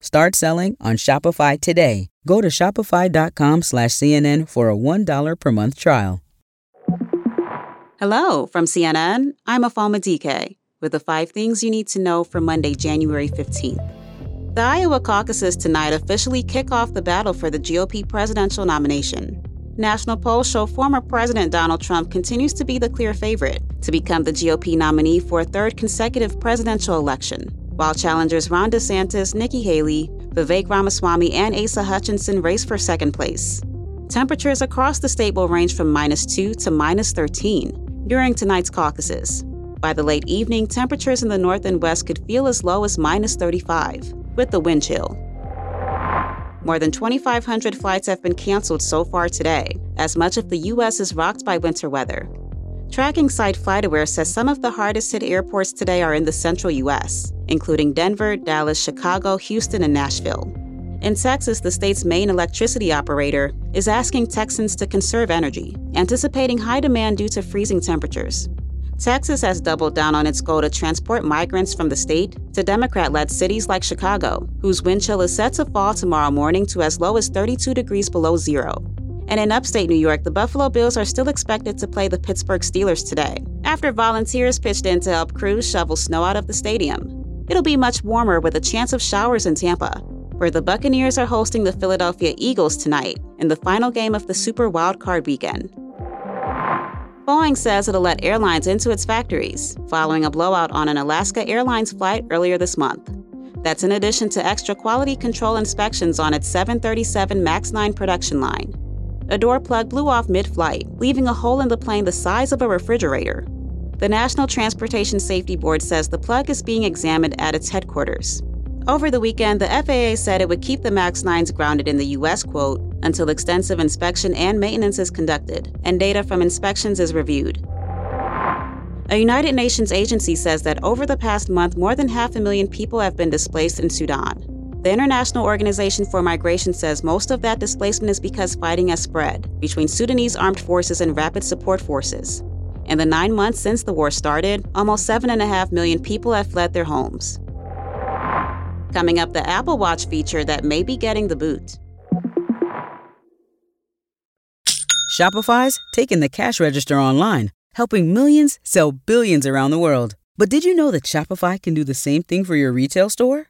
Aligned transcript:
Start 0.00 0.34
selling 0.34 0.76
on 0.80 0.96
Shopify 0.96 1.60
today. 1.60 2.08
Go 2.26 2.40
to 2.40 2.48
shopify.com 2.48 3.62
slash 3.62 3.90
CNN 3.90 4.48
for 4.48 4.70
a 4.70 4.76
$1 4.76 5.38
per 5.38 5.52
month 5.52 5.78
trial. 5.78 6.22
Hello 7.98 8.46
from 8.46 8.64
CNN. 8.64 9.32
I'm 9.46 9.62
Afama 9.62 10.00
DK 10.00 10.56
with 10.80 10.92
the 10.92 11.00
five 11.00 11.30
things 11.30 11.62
you 11.62 11.70
need 11.70 11.86
to 11.88 11.98
know 11.98 12.24
for 12.24 12.40
Monday, 12.40 12.74
January 12.74 13.28
15th. 13.28 14.54
The 14.54 14.62
Iowa 14.62 15.00
caucuses 15.00 15.54
tonight 15.54 15.92
officially 15.92 16.42
kick 16.42 16.72
off 16.72 16.94
the 16.94 17.02
battle 17.02 17.34
for 17.34 17.50
the 17.50 17.58
GOP 17.58 18.08
presidential 18.08 18.64
nomination. 18.64 19.44
National 19.76 20.16
polls 20.16 20.50
show 20.50 20.66
former 20.66 21.02
President 21.02 21.52
Donald 21.52 21.82
Trump 21.82 22.10
continues 22.10 22.54
to 22.54 22.64
be 22.64 22.78
the 22.78 22.88
clear 22.88 23.12
favorite 23.12 23.62
to 23.82 23.92
become 23.92 24.24
the 24.24 24.32
GOP 24.32 24.76
nominee 24.76 25.20
for 25.20 25.40
a 25.40 25.44
third 25.44 25.76
consecutive 25.76 26.40
presidential 26.40 26.98
election, 26.98 27.54
while 27.80 27.94
challengers 27.94 28.50
Ron 28.50 28.70
DeSantis, 28.70 29.34
Nikki 29.34 29.62
Haley, 29.62 30.10
Vivek 30.34 30.68
Ramaswamy, 30.68 31.32
and 31.32 31.56
Asa 31.56 31.82
Hutchinson 31.82 32.42
race 32.42 32.62
for 32.62 32.76
second 32.76 33.12
place. 33.12 33.62
Temperatures 34.10 34.60
across 34.60 34.98
the 34.98 35.08
state 35.08 35.34
will 35.34 35.48
range 35.48 35.74
from 35.74 35.90
minus 35.90 36.26
2 36.26 36.52
to 36.56 36.70
minus 36.70 37.12
13 37.12 38.04
during 38.06 38.34
tonight's 38.34 38.68
caucuses. 38.68 39.44
By 39.80 39.94
the 39.94 40.02
late 40.02 40.24
evening, 40.26 40.66
temperatures 40.66 41.22
in 41.22 41.30
the 41.30 41.38
north 41.38 41.64
and 41.64 41.80
west 41.80 42.06
could 42.06 42.22
feel 42.26 42.48
as 42.48 42.62
low 42.62 42.84
as 42.84 42.98
minus 42.98 43.34
35, 43.34 44.12
with 44.36 44.50
the 44.50 44.60
wind 44.60 44.82
chill. 44.82 45.16
More 46.62 46.78
than 46.78 46.90
2,500 46.90 47.74
flights 47.74 48.08
have 48.08 48.22
been 48.22 48.34
canceled 48.34 48.82
so 48.82 49.06
far 49.06 49.30
today, 49.30 49.74
as 49.96 50.18
much 50.18 50.36
of 50.36 50.50
the 50.50 50.58
U.S. 50.58 51.00
is 51.00 51.14
rocked 51.14 51.46
by 51.46 51.56
winter 51.56 51.88
weather. 51.88 52.28
Tracking 52.90 53.28
site 53.28 53.56
FlightAware 53.56 54.08
says 54.08 54.32
some 54.32 54.48
of 54.48 54.62
the 54.62 54.70
hardest 54.70 55.12
hit 55.12 55.22
airports 55.22 55.72
today 55.72 56.02
are 56.02 56.12
in 56.12 56.24
the 56.24 56.32
central 56.32 56.72
U.S., 56.72 57.32
including 57.46 57.92
Denver, 57.92 58.36
Dallas, 58.36 58.82
Chicago, 58.82 59.36
Houston, 59.36 59.84
and 59.84 59.94
Nashville. 59.94 60.52
In 61.00 61.14
Texas, 61.14 61.60
the 61.60 61.70
state's 61.70 62.04
main 62.04 62.30
electricity 62.30 62.92
operator 62.92 63.52
is 63.74 63.86
asking 63.86 64.26
Texans 64.26 64.74
to 64.74 64.88
conserve 64.88 65.30
energy, 65.30 65.76
anticipating 65.94 66.58
high 66.58 66.80
demand 66.80 67.16
due 67.16 67.28
to 67.28 67.42
freezing 67.42 67.80
temperatures. 67.80 68.48
Texas 68.98 69.40
has 69.40 69.60
doubled 69.60 69.94
down 69.94 70.16
on 70.16 70.26
its 70.26 70.40
goal 70.40 70.60
to 70.60 70.68
transport 70.68 71.24
migrants 71.24 71.72
from 71.72 71.88
the 71.88 71.96
state 71.96 72.36
to 72.54 72.64
Democrat 72.64 73.12
led 73.12 73.30
cities 73.30 73.68
like 73.68 73.84
Chicago, 73.84 74.48
whose 74.60 74.82
wind 74.82 75.00
chill 75.00 75.22
is 75.22 75.34
set 75.34 75.52
to 75.54 75.64
fall 75.66 75.94
tomorrow 75.94 76.30
morning 76.30 76.66
to 76.66 76.82
as 76.82 77.00
low 77.00 77.16
as 77.16 77.28
32 77.28 77.72
degrees 77.72 78.10
below 78.10 78.36
zero. 78.36 78.84
And 79.30 79.38
in 79.38 79.52
upstate 79.52 79.88
New 79.88 79.94
York, 79.94 80.24
the 80.24 80.30
Buffalo 80.32 80.68
Bills 80.68 80.96
are 80.96 81.04
still 81.04 81.28
expected 81.28 81.78
to 81.78 81.86
play 81.86 82.08
the 82.08 82.18
Pittsburgh 82.18 82.62
Steelers 82.62 83.08
today, 83.08 83.36
after 83.62 83.92
volunteers 83.92 84.58
pitched 84.58 84.86
in 84.86 84.98
to 85.00 85.10
help 85.10 85.34
crews 85.34 85.70
shovel 85.70 85.94
snow 85.94 86.24
out 86.24 86.36
of 86.36 86.48
the 86.48 86.52
stadium. 86.52 87.44
It'll 87.48 87.62
be 87.62 87.76
much 87.76 88.02
warmer 88.02 88.40
with 88.40 88.56
a 88.56 88.60
chance 88.60 88.92
of 88.92 89.00
showers 89.00 89.46
in 89.46 89.54
Tampa, 89.54 90.00
where 90.34 90.50
the 90.50 90.60
Buccaneers 90.60 91.16
are 91.16 91.26
hosting 91.26 91.62
the 91.62 91.72
Philadelphia 91.72 92.34
Eagles 92.38 92.76
tonight 92.76 93.20
in 93.38 93.46
the 93.46 93.54
final 93.54 93.92
game 93.92 94.16
of 94.16 94.26
the 94.26 94.34
Super 94.34 94.68
Wildcard 94.68 95.26
weekend. 95.26 95.70
Boeing 97.24 97.56
says 97.56 97.86
it'll 97.86 98.00
let 98.00 98.24
airlines 98.24 98.66
into 98.66 98.90
its 98.90 99.04
factories, 99.04 99.76
following 99.88 100.24
a 100.24 100.30
blowout 100.30 100.72
on 100.72 100.88
an 100.88 100.96
Alaska 100.96 101.46
Airlines 101.46 101.92
flight 101.92 102.24
earlier 102.30 102.58
this 102.58 102.76
month. 102.76 103.08
That's 103.62 103.84
in 103.84 103.92
addition 103.92 104.28
to 104.30 104.44
extra 104.44 104.74
quality 104.74 105.14
control 105.14 105.56
inspections 105.56 106.18
on 106.18 106.34
its 106.34 106.48
737 106.48 107.44
MAX 107.44 107.70
9 107.70 107.92
production 107.92 108.40
line. 108.40 108.74
A 109.30 109.38
door 109.38 109.60
plug 109.60 109.88
blew 109.88 110.08
off 110.08 110.28
mid 110.28 110.48
flight, 110.48 110.88
leaving 110.98 111.28
a 111.28 111.32
hole 111.32 111.60
in 111.60 111.68
the 111.68 111.78
plane 111.78 112.04
the 112.04 112.10
size 112.10 112.50
of 112.50 112.62
a 112.62 112.68
refrigerator. 112.68 113.46
The 113.98 114.08
National 114.08 114.48
Transportation 114.48 115.20
Safety 115.20 115.54
Board 115.54 115.82
says 115.82 116.08
the 116.08 116.18
plug 116.18 116.50
is 116.50 116.64
being 116.64 116.82
examined 116.82 117.40
at 117.40 117.54
its 117.54 117.68
headquarters. 117.68 118.42
Over 118.88 119.08
the 119.08 119.20
weekend, 119.20 119.60
the 119.60 119.68
FAA 119.68 120.16
said 120.16 120.40
it 120.40 120.48
would 120.48 120.62
keep 120.62 120.82
the 120.82 120.90
MAX 120.90 121.22
9s 121.22 121.54
grounded 121.54 121.86
in 121.86 121.96
the 121.96 122.06
U.S., 122.06 122.42
quote, 122.42 122.80
until 123.04 123.28
extensive 123.28 123.78
inspection 123.78 124.34
and 124.34 124.58
maintenance 124.58 124.98
is 124.98 125.10
conducted 125.10 125.78
and 125.84 126.00
data 126.00 126.24
from 126.24 126.42
inspections 126.42 126.98
is 126.98 127.14
reviewed. 127.14 127.64
A 129.10 129.16
United 129.16 129.54
Nations 129.54 129.92
agency 129.92 130.34
says 130.34 130.62
that 130.62 130.82
over 130.82 131.06
the 131.06 131.16
past 131.16 131.48
month, 131.48 131.76
more 131.76 131.94
than 131.94 132.08
half 132.08 132.34
a 132.34 132.40
million 132.40 132.66
people 132.66 132.98
have 132.98 133.16
been 133.16 133.30
displaced 133.30 133.78
in 133.78 133.90
Sudan. 133.90 134.59
The 134.82 134.90
International 134.90 135.44
Organization 135.44 136.06
for 136.06 136.22
Migration 136.22 136.72
says 136.72 137.04
most 137.04 137.30
of 137.30 137.42
that 137.42 137.58
displacement 137.58 138.10
is 138.10 138.18
because 138.18 138.54
fighting 138.54 138.88
has 138.88 139.02
spread 139.02 139.60
between 139.60 139.88
Sudanese 139.88 140.36
armed 140.36 140.58
forces 140.58 141.02
and 141.02 141.14
rapid 141.14 141.44
support 141.44 141.82
forces. 141.82 142.42
In 142.86 142.96
the 142.96 143.04
nine 143.04 143.34
months 143.34 143.60
since 143.60 143.82
the 143.82 143.92
war 143.92 144.10
started, 144.10 144.66
almost 144.74 145.06
7.5 145.06 145.70
million 145.70 146.00
people 146.00 146.32
have 146.32 146.50
fled 146.50 146.72
their 146.72 146.84
homes. 146.84 147.38
Coming 148.94 149.18
up, 149.18 149.34
the 149.34 149.46
Apple 149.46 149.76
Watch 149.76 150.08
feature 150.08 150.44
that 150.44 150.64
may 150.64 150.82
be 150.82 150.96
getting 150.96 151.28
the 151.28 151.36
boot. 151.36 151.78
Shopify's 155.18 155.78
taking 155.94 156.20
the 156.20 156.30
cash 156.30 156.58
register 156.58 156.98
online, 156.98 157.50
helping 157.74 158.14
millions 158.14 158.58
sell 158.64 158.92
billions 158.92 159.46
around 159.46 159.72
the 159.72 159.78
world. 159.78 160.14
But 160.38 160.48
did 160.48 160.64
you 160.64 160.74
know 160.74 160.90
that 160.90 161.04
Shopify 161.04 161.60
can 161.60 161.74
do 161.74 161.84
the 161.84 161.92
same 161.92 162.22
thing 162.22 162.46
for 162.46 162.56
your 162.56 162.72
retail 162.72 163.10
store? 163.10 163.49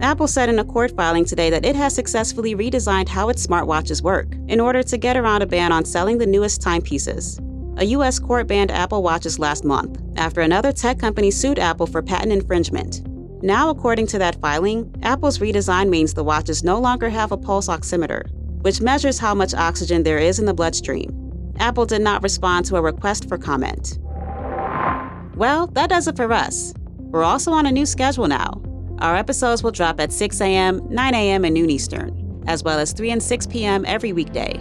Apple 0.00 0.28
said 0.28 0.50
in 0.50 0.58
a 0.58 0.64
court 0.64 0.94
filing 0.94 1.24
today 1.24 1.48
that 1.48 1.64
it 1.64 1.74
has 1.74 1.94
successfully 1.94 2.54
redesigned 2.54 3.08
how 3.08 3.30
its 3.30 3.46
smartwatches 3.46 4.02
work 4.02 4.28
in 4.46 4.60
order 4.60 4.82
to 4.82 4.98
get 4.98 5.16
around 5.16 5.40
a 5.40 5.46
ban 5.46 5.72
on 5.72 5.84
selling 5.86 6.18
the 6.18 6.26
newest 6.26 6.60
timepieces. 6.60 7.40
A 7.78 7.84
U.S. 7.84 8.18
court 8.18 8.46
banned 8.46 8.70
Apple 8.70 9.02
Watches 9.02 9.38
last 9.38 9.64
month 9.64 10.00
after 10.16 10.42
another 10.42 10.70
tech 10.70 10.98
company 10.98 11.30
sued 11.30 11.58
Apple 11.58 11.86
for 11.86 12.02
patent 12.02 12.32
infringement. 12.32 13.06
Now, 13.42 13.70
according 13.70 14.06
to 14.08 14.18
that 14.18 14.40
filing, 14.40 14.94
Apple's 15.02 15.38
redesign 15.38 15.88
means 15.88 16.12
the 16.12 16.24
watches 16.24 16.62
no 16.62 16.78
longer 16.78 17.08
have 17.08 17.32
a 17.32 17.36
pulse 17.36 17.68
oximeter, 17.68 18.28
which 18.62 18.80
measures 18.80 19.18
how 19.18 19.34
much 19.34 19.54
oxygen 19.54 20.02
there 20.02 20.18
is 20.18 20.38
in 20.38 20.46
the 20.46 20.54
bloodstream. 20.54 21.10
Apple 21.58 21.86
did 21.86 22.02
not 22.02 22.22
respond 22.22 22.66
to 22.66 22.76
a 22.76 22.82
request 22.82 23.28
for 23.28 23.38
comment. 23.38 23.98
Well, 25.36 25.66
that 25.68 25.90
does 25.90 26.06
it 26.06 26.16
for 26.16 26.32
us. 26.32 26.74
We're 26.98 27.24
also 27.24 27.52
on 27.52 27.66
a 27.66 27.72
new 27.72 27.86
schedule 27.86 28.26
now. 28.26 28.62
Our 28.98 29.16
episodes 29.16 29.62
will 29.62 29.72
drop 29.72 30.00
at 30.00 30.12
6 30.12 30.40
a.m., 30.40 30.86
9 30.88 31.14
a.m., 31.14 31.44
and 31.44 31.54
noon 31.54 31.68
Eastern, 31.68 32.42
as 32.46 32.62
well 32.62 32.78
as 32.78 32.92
3 32.92 33.10
and 33.10 33.22
6 33.22 33.46
p.m. 33.48 33.84
every 33.86 34.12
weekday. 34.12 34.58